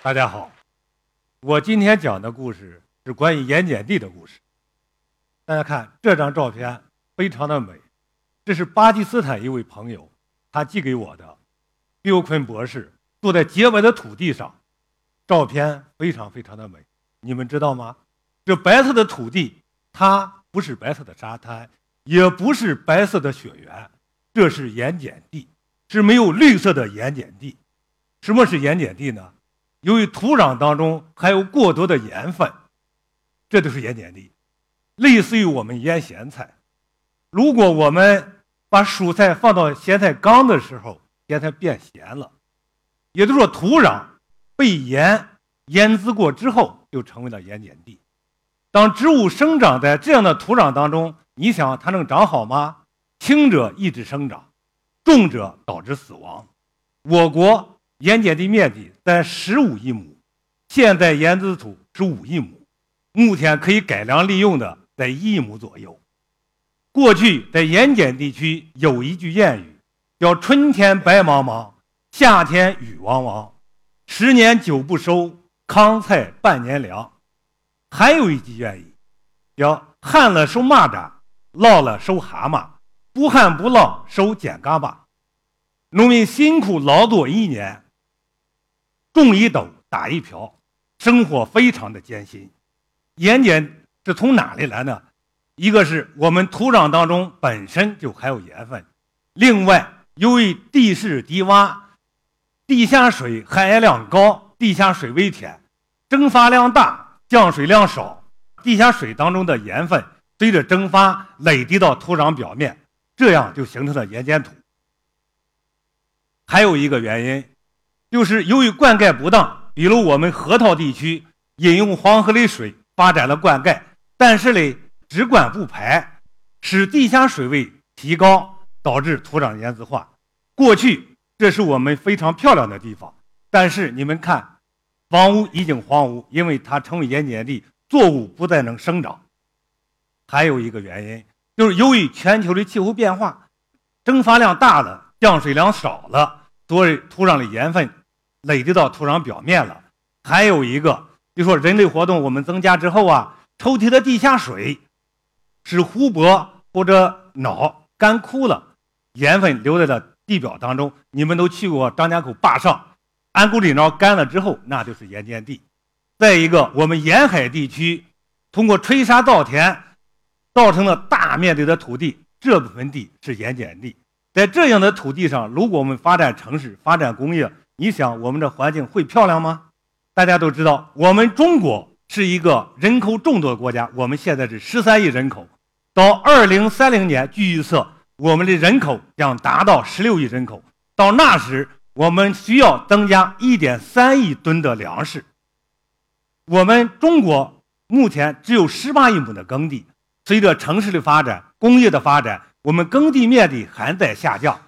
[0.00, 0.48] 大家好，
[1.40, 4.38] 我今天讲的故事是关于盐碱地的故事。
[5.44, 6.80] 大家看这张照片，
[7.16, 7.74] 非常的美，
[8.44, 10.08] 这是巴基斯坦一位朋友
[10.52, 11.36] 他寄给我的，
[12.00, 14.54] 毕坤博士坐在洁白的土地上，
[15.26, 16.78] 照片非常非常的美。
[17.20, 17.96] 你们知道吗？
[18.44, 19.56] 这白色的土地，
[19.92, 21.68] 它不是白色的沙滩，
[22.04, 23.90] 也不是白色的雪原，
[24.32, 25.48] 这是盐碱地，
[25.88, 27.56] 是没有绿色的盐碱地。
[28.22, 29.34] 什么是盐碱地呢？
[29.82, 32.52] 由于土壤当中含有过多的盐分，
[33.48, 34.32] 这就是盐碱地，
[34.96, 36.56] 类似于我们腌咸菜。
[37.30, 42.32] 如果我们把蔬菜放到咸菜缸的时候，咸菜变咸了，
[43.12, 44.02] 也就是说土壤
[44.56, 45.28] 被盐
[45.66, 48.00] 腌渍过之后，就成为了盐碱地。
[48.72, 52.78] 当植物生长在这样的土壤当中，你想它能长好吗？
[53.20, 54.50] 轻者抑制生长，
[55.04, 56.48] 重者导致死亡。
[57.02, 57.77] 我国。
[57.98, 60.16] 盐碱地面积在十五亿亩，
[60.68, 62.64] 现在盐渍土是五亿亩，
[63.12, 65.98] 目前可以改良利用的在一亿亩左右。
[66.92, 69.80] 过去在盐碱地区有一句谚语，
[70.20, 71.72] 叫“春天白茫茫，
[72.12, 73.52] 夏天雨汪汪，
[74.06, 75.36] 十年九不收，
[75.66, 77.14] 糠菜半年粮”。
[77.90, 78.94] 还有一句谚语，
[79.56, 81.10] 叫“旱了收蚂蚱，
[81.52, 82.64] 涝了收蛤蟆，
[83.12, 85.06] 不旱不涝收碱嘎巴”。
[85.90, 87.82] 农民辛苦劳作一年。
[89.24, 90.58] 种一斗打一瓢，
[90.98, 92.50] 生活非常的艰辛。
[93.16, 93.70] 盐碱
[94.04, 95.02] 是从哪里来呢？
[95.56, 98.84] 一个是我们土壤当中本身就含有盐分，
[99.32, 101.76] 另外由于地势低洼，
[102.66, 105.60] 地下水含盐量高，地下水位浅，
[106.08, 108.24] 蒸发量大，降水量少，
[108.62, 110.04] 地下水当中的盐分
[110.38, 112.78] 随着蒸发累积到土壤表面，
[113.16, 114.52] 这样就形成了盐碱土。
[116.46, 117.44] 还有一个原因。
[118.10, 121.24] 就是由于灌溉不当，比如我们河套地区
[121.56, 123.80] 饮用黄河的水发展了灌溉，
[124.16, 126.20] 但是呢只灌不排，
[126.62, 130.08] 使地下水位提高，导致土壤盐渍化。
[130.54, 133.14] 过去这是我们非常漂亮的地方，
[133.50, 134.56] 但是你们看，
[135.10, 139.20] 房屋已经荒芜，因为它成为盐碱地，作物不再能生长。
[140.26, 141.24] 还有一个原因
[141.56, 143.46] 就是由于全球的气候变化，
[144.02, 147.90] 蒸发量大了，降水量少了，所以土壤的盐分。
[148.48, 149.84] 累积到土壤表面了，
[150.24, 154.80] 还有一个，就说人类活动我们增加之后啊，抽屉的地下水
[155.64, 158.74] 使湖泊或者脑干枯了，
[159.12, 160.92] 盐分留在了地表当中。
[161.10, 162.96] 你们都去过张家口坝上，
[163.32, 165.60] 安沟里脑干了之后，那就是盐碱地。
[166.18, 168.04] 再一个，我们沿海地区
[168.50, 169.84] 通过吹沙造田，
[170.54, 173.94] 造成了大面积的土地，这部分地是盐碱地。
[174.32, 179.66] 在这样的土地上，如果我们发展城市、发展工业，你想我们的环境会漂亮吗？
[180.12, 185.46] 大家都知道，我们中国是一个人口众多的国家，我们现在是十三亿人口，
[185.94, 190.60] 到二零三零年据预测，我们的人口将达到十六亿人口。
[190.96, 195.24] 到那时，我们需要增加一点三亿吨的粮食。
[196.46, 199.86] 我们中国目前只有十八亿亩的耕地，
[200.24, 204.60] 随着城市的发展、工业的发展，我们耕地面积还在下降。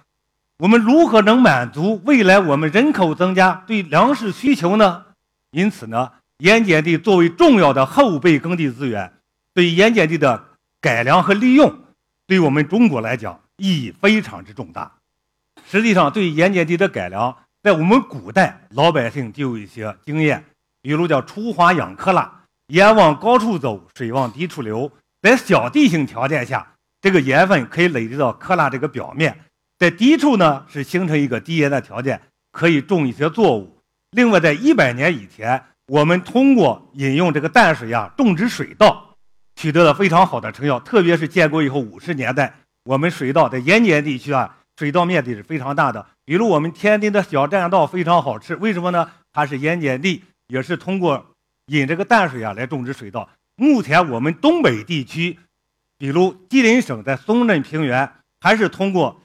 [0.61, 5.05] 我们如何能满足未来我们人口增加对粮食需求呢？
[5.49, 9.11] 因此呢，盐碱地作为重要的后备耕地资源，
[9.55, 10.49] 对盐碱地的
[10.79, 11.79] 改良和利用，
[12.27, 14.91] 对我们中国来讲意义非常之重大。
[15.67, 20.45] 实际上，对盐碱地的改良，在我们古代老百姓就有一些经验，
[20.83, 22.31] 比如叫“出花养克拉”，
[22.69, 24.91] 盐往高处走，水往低处流。
[25.23, 29.39] 在小地形条件下，这个盐分可以累积到克拉这个表面。
[29.81, 32.21] 在低处呢，是形成一个低盐的条件，
[32.51, 33.79] 可以种一些作物。
[34.11, 39.15] 另外，在一百年以前，我们通过饮用这个淡水啊，种植水稻，
[39.55, 40.79] 取得了非常好的成效。
[40.79, 46.05] 特别是建国以后五十年代，我们水稻在盐碱地区啊，水稻面积是非常大的。
[46.25, 49.09] 比如我们天津的小栈道非常好吃，为什么呢？
[49.33, 51.25] 它是盐碱地，也是通过
[51.71, 53.27] 引这个淡水啊来种植水稻。
[53.55, 55.39] 目前我们东北地区，
[55.97, 59.19] 比如吉林省在松镇平原，还是通过。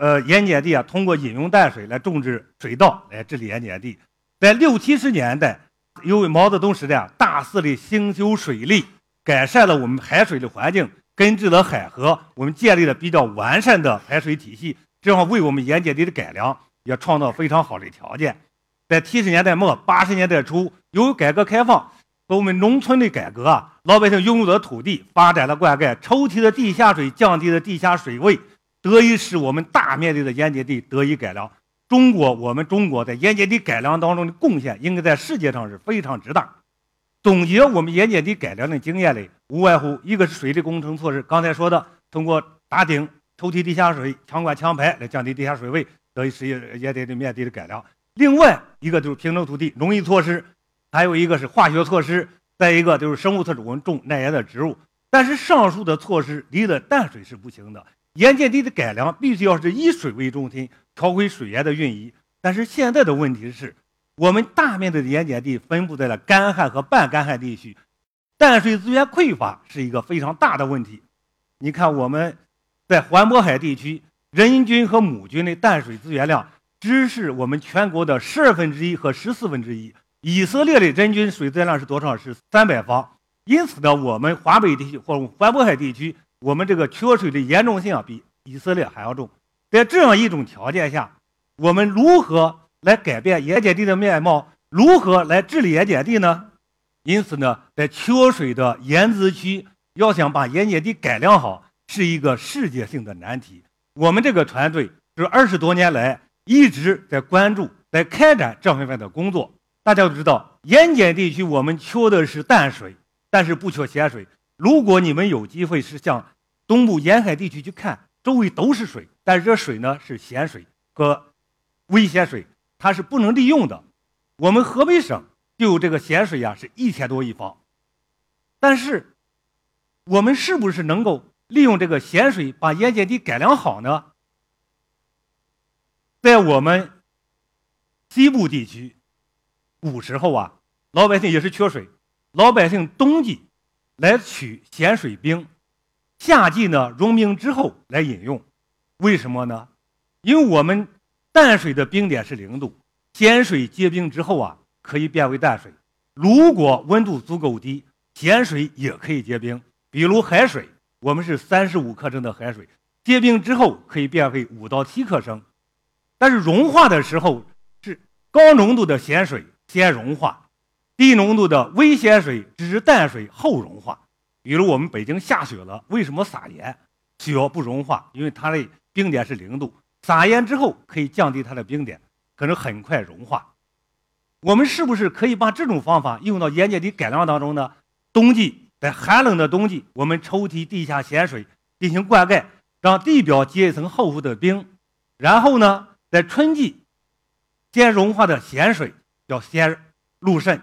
[0.00, 3.98] 呃，盐碱地啊，通过饮用淡水来种植水稻来治理盐碱地。
[4.38, 5.60] 在六七十年代，
[6.04, 8.86] 由于毛泽东时代啊，大肆的兴修水利，
[9.22, 18.40] 改善了我们排水的环境，根治了海河，我们建立了比较完善的排水体系，这样为我们盐碱地的改良也创造非常好的条件。
[18.88, 21.92] 在七十年代末八十年代初，由于改革开放
[22.26, 28.40] 和我们农村的改革啊，老百姓拥有的土地发展了灌溉，抽提的地下水降低了地下水位。
[28.82, 31.50] 得以使我们大面积的盐碱地得以改良，
[31.88, 36.56] 中国我们中国在盐碱地改良当中的贡献，应该在世界上是非常之大。
[37.22, 43.06] 总结我们盐碱地改良的经验嘞，无外乎一个是水利工程措施，刚才说的通过打顶、
[43.36, 47.84] 抽提地下水、强灌强排来降低地下水位，得以实现盐碱地面积的改良。
[48.14, 50.42] 另外一个就是平整土地、农业措施，
[50.90, 54.76] 还有一个是化学措施，再一个就是生物措施，我们种耐盐的植物。
[55.10, 62.12] 但是上述的措施离了淡水是不行的，盐碱地的改良必须要是以水为中心，调回水源的运移。
[62.40, 63.76] 但是现在的问题是，
[64.16, 67.76] 我们大面积的盐碱地分布在了干旱和半干旱地区，
[68.36, 71.02] 淡水资源匮乏是一个非常大的问题。
[71.58, 72.36] 你看我们
[72.88, 74.02] 在环渤海地区，
[74.32, 76.48] 人均和亩均的淡水资源量
[76.80, 79.94] 只是我们全国的十二分之一和十四分之一。
[80.22, 82.16] 以色列的人均水资源量是多少？
[82.16, 83.16] 是三百方。
[83.44, 89.28] 因此呢，我们华北地区或环渤海地区，我们这个缺水的严重性啊，比以色列还要重。
[89.70, 91.16] 在这样一种条件下，
[91.56, 94.48] 我们如何来改变盐碱地的面貌？
[94.70, 96.46] 如何来治理盐碱地呢？
[97.02, 103.62] 因此呢，在缺水的盐渍区，要想把盐碱地改良好，是一个世界性的难题。
[103.94, 109.52] 我们这个团队这二十多年来一直在关注、在开展这方面的工作。
[109.82, 112.96] 大家都知道，盐碱地区我们缺的是淡水。
[113.32, 114.26] 但是不缺咸水。
[114.60, 116.34] 如果你们有机会是向
[116.66, 121.32] 东部沿海地区去看，周围都是水，但是这水呢是咸水和
[121.86, 122.46] 微咸水，
[122.76, 123.82] 它是不能利用的。
[124.36, 125.24] 我们河北省
[125.56, 127.56] 就有这个咸水呀，是一千多亿方。
[128.58, 129.16] 但是
[130.04, 134.12] 我们是不是能够利用这个咸水把盐碱地改良好呢？
[136.20, 137.02] 在我们
[138.10, 138.98] 西部地区，
[139.80, 140.60] 古时候啊，
[140.90, 141.88] 老百姓也是缺水。
[142.32, 143.48] 老百姓冬季
[144.00, 145.46] 来取咸水冰，
[146.18, 148.42] 夏季呢融冰之后来饮用，
[148.96, 149.68] 为什么呢？
[150.22, 150.88] 因为我们
[151.32, 152.74] 淡水的冰点是零度，
[153.12, 155.70] 咸水结冰之后啊可以变为淡水。
[156.14, 159.60] 如果温度足够低，咸水也可以结冰。
[159.90, 160.66] 比如海水，
[161.00, 162.66] 我们是三十五克升的海水，
[163.04, 165.42] 结冰之后可以变为五到七克升，
[166.16, 167.44] 但是融化的时候
[167.82, 168.00] 是
[168.30, 170.48] 高浓度的咸水先融化。
[171.00, 173.98] 低浓度的微咸水只是淡水后融化，
[174.42, 176.76] 比如我们北京下雪了，为什么撒盐？
[177.18, 181.98] 雪不融化，因为它的冰点是零度，撒盐之后可以降低它的冰点，
[182.36, 183.54] 可能很快融化。
[184.42, 187.72] 我们是不是可以把这种方法用到盐碱地改良当中呢？
[188.12, 191.46] 冬季在寒冷的冬季，我们抽提地下咸水
[191.78, 192.44] 进行灌溉，
[192.82, 194.68] 让地表结一层厚厚的冰，
[195.16, 196.82] 然后呢，在春季
[197.72, 198.92] 先融化的咸水
[199.28, 199.78] 要先
[200.18, 200.60] 入渗。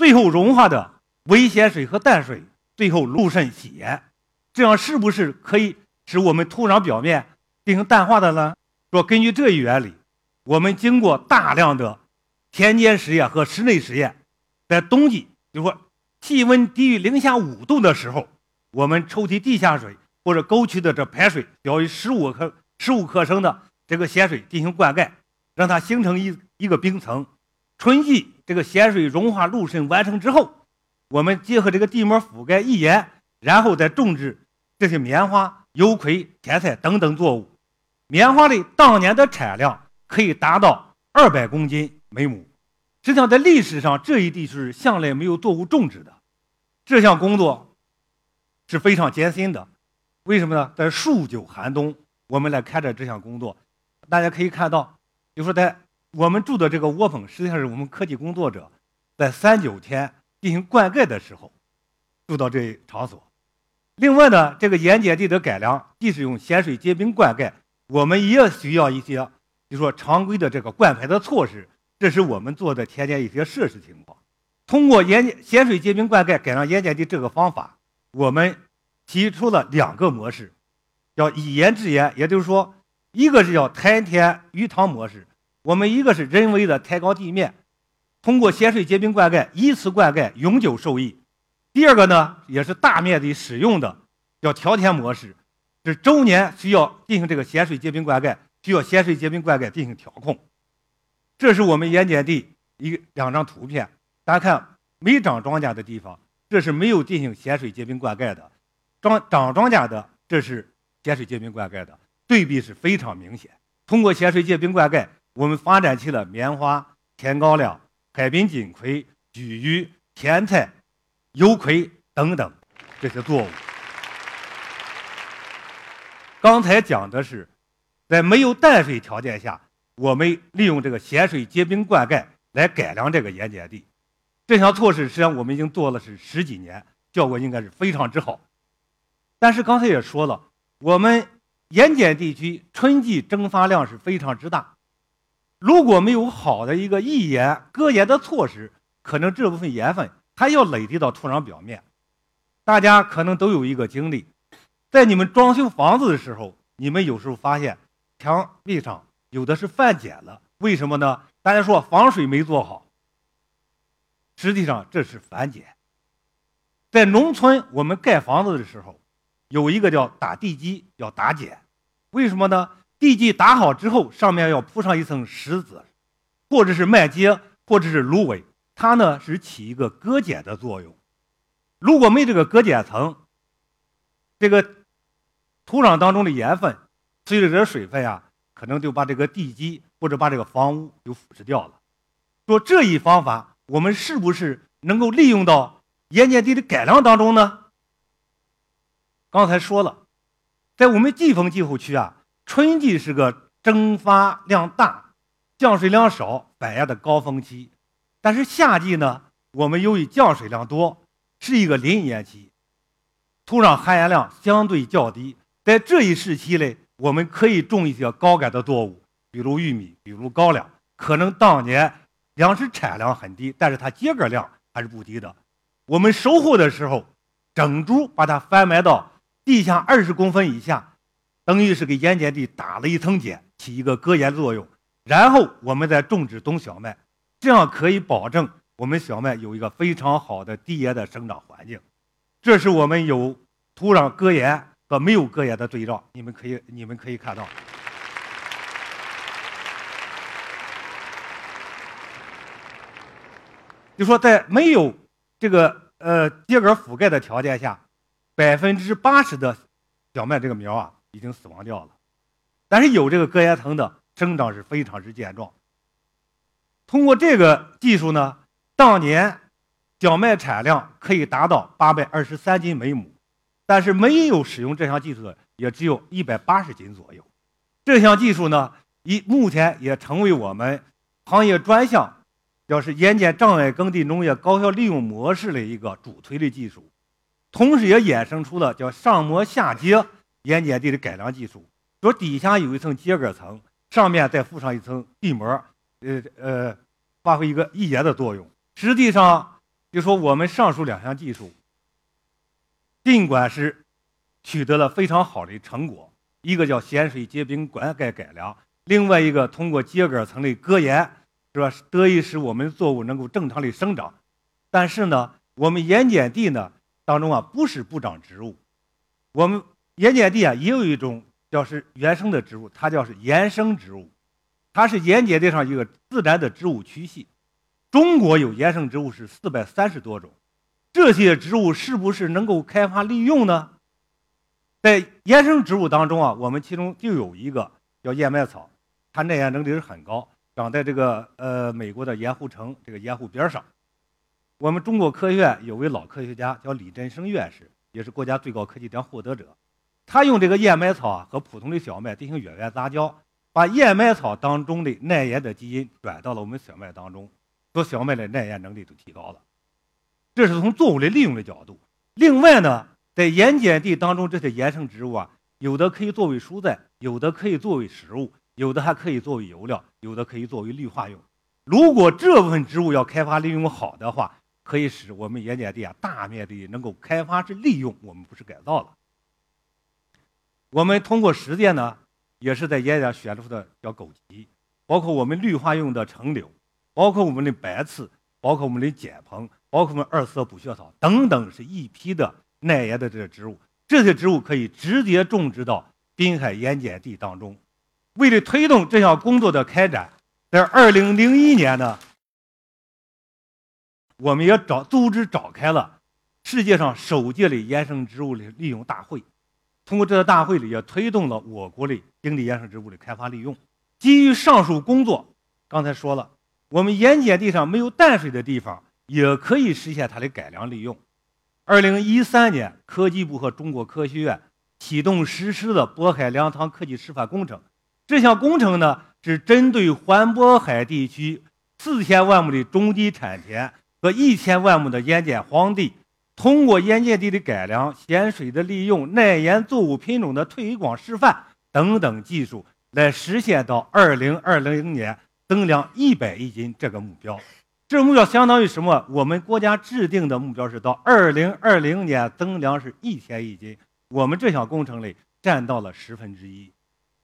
[0.00, 0.92] 最后融化的
[1.24, 2.42] 微咸水和淡水，
[2.74, 4.02] 最后入渗洗盐，
[4.50, 5.76] 这样是不是可以
[6.06, 7.26] 使我们土壤表面
[7.66, 8.54] 进行淡化的呢？
[8.90, 9.92] 说根据这一原理，
[10.44, 11.98] 我们经过大量的
[12.50, 14.16] 田间实验和室内实验，
[14.66, 15.76] 在冬季，就说
[16.22, 18.26] 气温低于零下五度的时候，
[18.70, 25.10] 我们抽提地下水或者沟渠的这排水表于十五克十五克升的这个咸水进行灌溉，
[25.54, 27.26] 让它形成一一个冰层。
[27.80, 30.52] 春季这个咸水融化露渗完成之后，
[31.08, 33.10] 我们结合这个地膜覆盖一盐，
[33.40, 34.38] 然后再种植
[34.78, 37.48] 这些棉花、油葵、甜菜等等作物。
[38.08, 42.46] 棉花的当年的产量可以达到二百公斤每亩。
[43.02, 46.12] 实际上，在历史上这一地区向来没有作物种植的。
[46.84, 47.74] 这项工作
[48.68, 49.66] 是非常艰辛的。
[50.24, 50.70] 为什么呢？
[50.76, 51.94] 在数九寒冬，
[52.28, 53.56] 我们来开展这项工作。
[54.10, 54.98] 大家可以看到，
[55.34, 55.80] 就说在。
[56.12, 58.70] 我们住的这个窝棚，实际上是我们科技工作者
[59.16, 61.52] 在三九天进行灌溉的时候
[62.26, 63.22] 住到这场所。
[63.96, 67.52] 另外呢，这个盐碱地的改良，既是用咸水结冰灌溉，
[67.88, 69.30] 我们也需要一些，
[69.68, 71.68] 就说常规的这个灌排的措施。
[71.98, 74.16] 这是我们做的田间一些设施情况。
[74.66, 77.76] 通过盐咸水结冰灌溉改良盐碱地这个方法，
[78.12, 78.56] 我们
[79.06, 80.52] 提出了两个模式，
[81.14, 82.74] 叫以盐制盐，也就是说，
[83.12, 85.26] 一个是叫滩田鱼塘模式。
[85.62, 87.54] 我们一个是人为的抬高地面，
[88.22, 91.16] 通过咸水结冰灌溉，一次灌溉永久受益；
[91.72, 93.98] 第二个呢，也是大面积使用的，
[94.40, 95.36] 叫调田模式，
[95.84, 100.38] 是周年需要进行这个咸水结冰灌溉，需要咸水结冰灌溉进行调控。
[101.36, 103.86] 这是我们盐碱地一两张图片，
[104.24, 108.50] 大家看没长庄稼的地方，这是没有进行咸水结冰灌溉的；
[109.02, 110.72] 长长庄稼的，这是
[111.04, 113.50] 咸水结冰灌溉的，对比是非常明显。
[113.86, 115.06] 通过咸水结冰灌溉。
[115.34, 116.84] 我们发展起了棉花、
[117.16, 117.80] 甜高粱、
[118.12, 120.68] 海滨锦葵、菊鱼、甜菜、
[121.32, 122.52] 油葵等等
[123.00, 123.46] 这些作物。
[126.40, 127.48] 刚才讲的是，
[128.08, 129.60] 在没有淡水条件下，
[129.96, 133.84] 我们利用这个咸水结冰灌溉来改良这个盐碱地。
[134.46, 138.40] 这项措施实际上我们已经做了是十几年，效果应该是非常之好。
[139.38, 140.48] 但是刚才也说了，
[140.80, 141.28] 我们
[141.68, 144.74] 盐碱地区春季蒸发量是非常之大，
[145.60, 151.84] 如果没有好的一个抑盐隔盐的措施，可能这部分盐分还要累积到土壤表面。
[152.64, 154.26] 大家可能都有一个经历，
[154.90, 157.76] 在你们装修房子的时候，你们有时候发现
[158.18, 161.20] 墙壁上有的是泛碱了，为什么呢？
[161.42, 162.86] 大家说防水没做好。
[164.36, 165.62] 实际上这是反碱。
[166.90, 168.98] 在农村，我们盖房子的时候，
[169.50, 171.60] 有一个叫打地基，叫打碱。
[172.12, 172.70] 为什么呢？
[173.00, 175.84] 地基打好之后，上面要铺上一层石子，
[176.48, 178.44] 或者是麦秸，或者是芦苇，
[178.76, 180.96] 它呢是起一个隔碱的作用。
[181.80, 183.16] 如果没这个隔碱层，
[184.38, 184.62] 这个
[185.66, 186.76] 土壤当中的盐分
[187.26, 188.22] 随着这水分啊，
[188.54, 191.80] 可能就把这个地基或者把这个房屋就腐蚀掉了。
[192.46, 193.48] 说这一方法。
[193.70, 197.66] 我们是不是能够利用到盐碱地的改良当中呢？
[199.30, 199.98] 刚才说了，
[200.76, 202.19] 在我们季风气候区啊，
[202.50, 205.12] 春季是个蒸发量大、
[205.56, 207.70] 降水量少、反压的高峰期。
[208.20, 211.00] 但是夏季呢，我们由于降水量多，
[211.38, 212.50] 是一个林盐期，
[213.46, 215.36] 土壤含盐量相对较低。
[215.62, 221.94] 在这一时期呢，我们可以种一些高杆的作物，比如玉米，比如高粱，可能当年。
[222.34, 225.36] 粮食产量很低，但是它秸秆量还是不低的。
[225.86, 227.06] 我们收获的时候，
[227.54, 229.12] 整株把它翻埋到
[229.44, 230.89] 地下二十公分以下，
[231.50, 234.64] 等于是给盐碱地打了一层碱，起一个隔盐作用。
[235.02, 236.96] 然后我们再种植冬小麦，
[237.40, 241.80] 这样可以保证我们小麦有一个非常好的低盐的生长环境。
[242.40, 243.36] 这是我们有
[243.74, 247.44] 土壤隔盐和没有隔盐的对照，你们可以你们可以看到。
[253.96, 254.94] 就说在没有
[255.40, 257.80] 这个呃秸秆覆盖的条件下，
[258.36, 259.56] 百分之八十的
[260.14, 261.90] 小麦这个苗啊已经死亡掉了，
[262.68, 265.50] 但是有这个隔盐层的生长是非常之健壮。
[266.86, 268.38] 通过这个技术呢，
[268.76, 269.38] 当年
[269.98, 273.12] 小麦产量可以达到八百二十三斤每亩，
[273.66, 277.24] 但是没有使用这项技术的也只有一百八十斤左右。
[277.84, 280.82] 这项技术呢，以目前也成为我们
[281.26, 282.16] 行业专项。
[282.66, 286.88] 要是盐碱障碍耕地农业高效利用模式的一个主推的技术，
[287.50, 290.06] 同时也衍生出了叫上磨下接
[290.42, 291.64] 盐碱地的改良技术。
[292.00, 295.46] 说底下有一层秸秆层，上面再附上一层地膜，
[296.00, 296.78] 呃呃，
[297.22, 298.48] 发挥一个抑盐的作用。
[298.74, 299.60] 实际上，
[299.92, 301.52] 就说我们上述两项技术，
[303.04, 303.84] 尽管是
[304.42, 311.10] 取得了非常好的成果，一个叫咸水结冰灌溉改良，另外一个通过秸秆层的隔盐。
[311.52, 311.68] 是吧？
[311.90, 314.14] 得以使我们作物能够正常的生长，
[314.70, 316.70] 但是呢，我们盐碱地呢
[317.04, 318.54] 当中啊不是不长植物，
[319.32, 319.60] 我们
[320.00, 324.10] 盐碱地啊也有一种叫是原生的植物，它叫是盐生植物，
[324.72, 327.28] 它是盐碱地上一个自然的植物区系。
[327.90, 330.32] 中国有盐生植物是四百三十多种，
[330.90, 333.72] 这些植物是不是能够开发利用呢？
[334.80, 337.70] 在盐生植物当中啊，我们其中就有一个
[338.02, 338.70] 叫燕麦草，
[339.12, 340.26] 它耐盐能力是很高。
[340.56, 343.62] 长在这个呃美国的盐湖城这个盐湖边上，
[344.56, 349.54] 我们中国科学院有位老科学家叫李振声院士，也是国家最高科技奖获得者。
[350.12, 357.30] 他用这个燕麦草啊和普通的小麦进行远源杂交，把燕麦草当中的耐盐的基因转到了我们小麦当中，
[357.72, 359.36] 说小麦的耐盐能力就提高了。
[360.34, 361.78] 这是从作物的利用的角度。
[362.14, 368.32] 另外呢，在盐碱地当中这些盐生植物啊，有的可以作为蔬菜，有的可以作为食物。
[368.56, 371.18] 有的还可以作为油料，有的可以作为绿化用。
[371.64, 378.88] 如果这部分植物要开发利用好的话，可以使我们盐碱地啊大面积能够开发是利用，我们不是改造了。
[380.70, 381.98] 我们通过实践呢，
[382.38, 384.46] 也是在盐碱选出的叫枸杞，
[384.86, 386.50] 包括我们绿化用的橙柳，
[386.94, 388.08] 包括我们的白刺，
[388.40, 393.58] 包括我们的碱蓬，包括我们二色补血草等等，是一批的耐盐的这些植物。
[393.88, 395.84] 这些植物可以直接种植到
[396.14, 397.56] 滨海盐碱地当中。
[398.14, 400.12] 为了推动这项工作的开展，
[400.52, 401.98] 在二零零一年呢，
[404.18, 405.98] 我们也找组织召开了
[406.44, 409.22] 世界上首届的野生植物的利用大会。
[409.90, 413.56] 通过这次大会里，也推动了我国的经济野生植物的开发利用。
[413.98, 415.34] 基于上述工作，
[415.68, 416.30] 刚才说了，
[416.68, 420.96] 我们盐碱地上没有淡水的地方，也可以实现它的改良利用。
[421.64, 424.40] 二零一三年，科技部和中国科学院
[424.78, 427.60] 启动实施了渤海粮仓科技示范工程。
[428.06, 431.42] 这项工程呢，是针对环渤海地区
[431.80, 435.94] 四千万亩的中低产田和一千万亩的盐碱荒地，
[436.40, 447.38] 通过盐碱地的改良、咸水的利用、耐盐作物品种的推广示范等等技术，来实现到二零二零年增粮一百亿斤这个目标。
[447.88, 449.04] 这个目标相当于什么？
[449.10, 453.76] 我们国家制定的目标是到二零二零年增粮是一千亿斤，
[454.08, 456.72] 我们这项工程里占到了十分之一。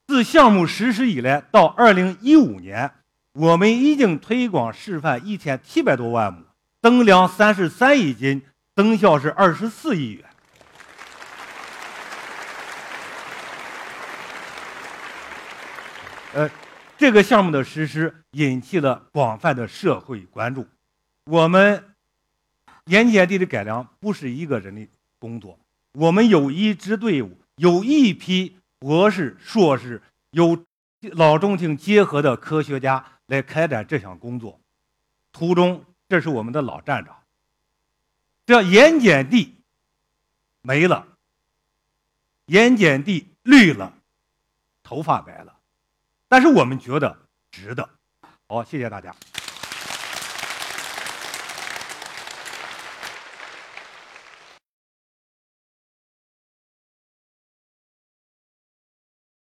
[0.08, 2.90] 自项目实施以来，到二零一五年，
[3.32, 6.44] 我们已经推广示范一千七百多万亩，
[6.82, 8.42] 增粮三十三亿斤，
[8.76, 10.24] 增效是二十四亿元。
[16.34, 16.50] 呃，
[16.98, 20.66] 这个项目的实施引起了广泛的社会关注。
[21.24, 21.82] 我们
[22.84, 24.86] 盐碱地的改良不是一个人的
[25.18, 25.58] 工作，
[25.94, 28.56] 我们有一支队伍，有一批。
[28.78, 30.02] 博士、硕士
[30.32, 30.64] 有
[31.00, 34.60] 老中青结合的科学家来开展这项工作，
[35.32, 37.16] 途中这是我们的老站长。
[38.46, 39.56] 这盐碱地
[40.62, 41.06] 没了，
[42.46, 43.92] 盐碱地绿了，
[44.84, 45.58] 头发白了，
[46.28, 47.18] 但是我们觉得
[47.50, 47.90] 值得。
[48.46, 49.14] 好，谢谢大家。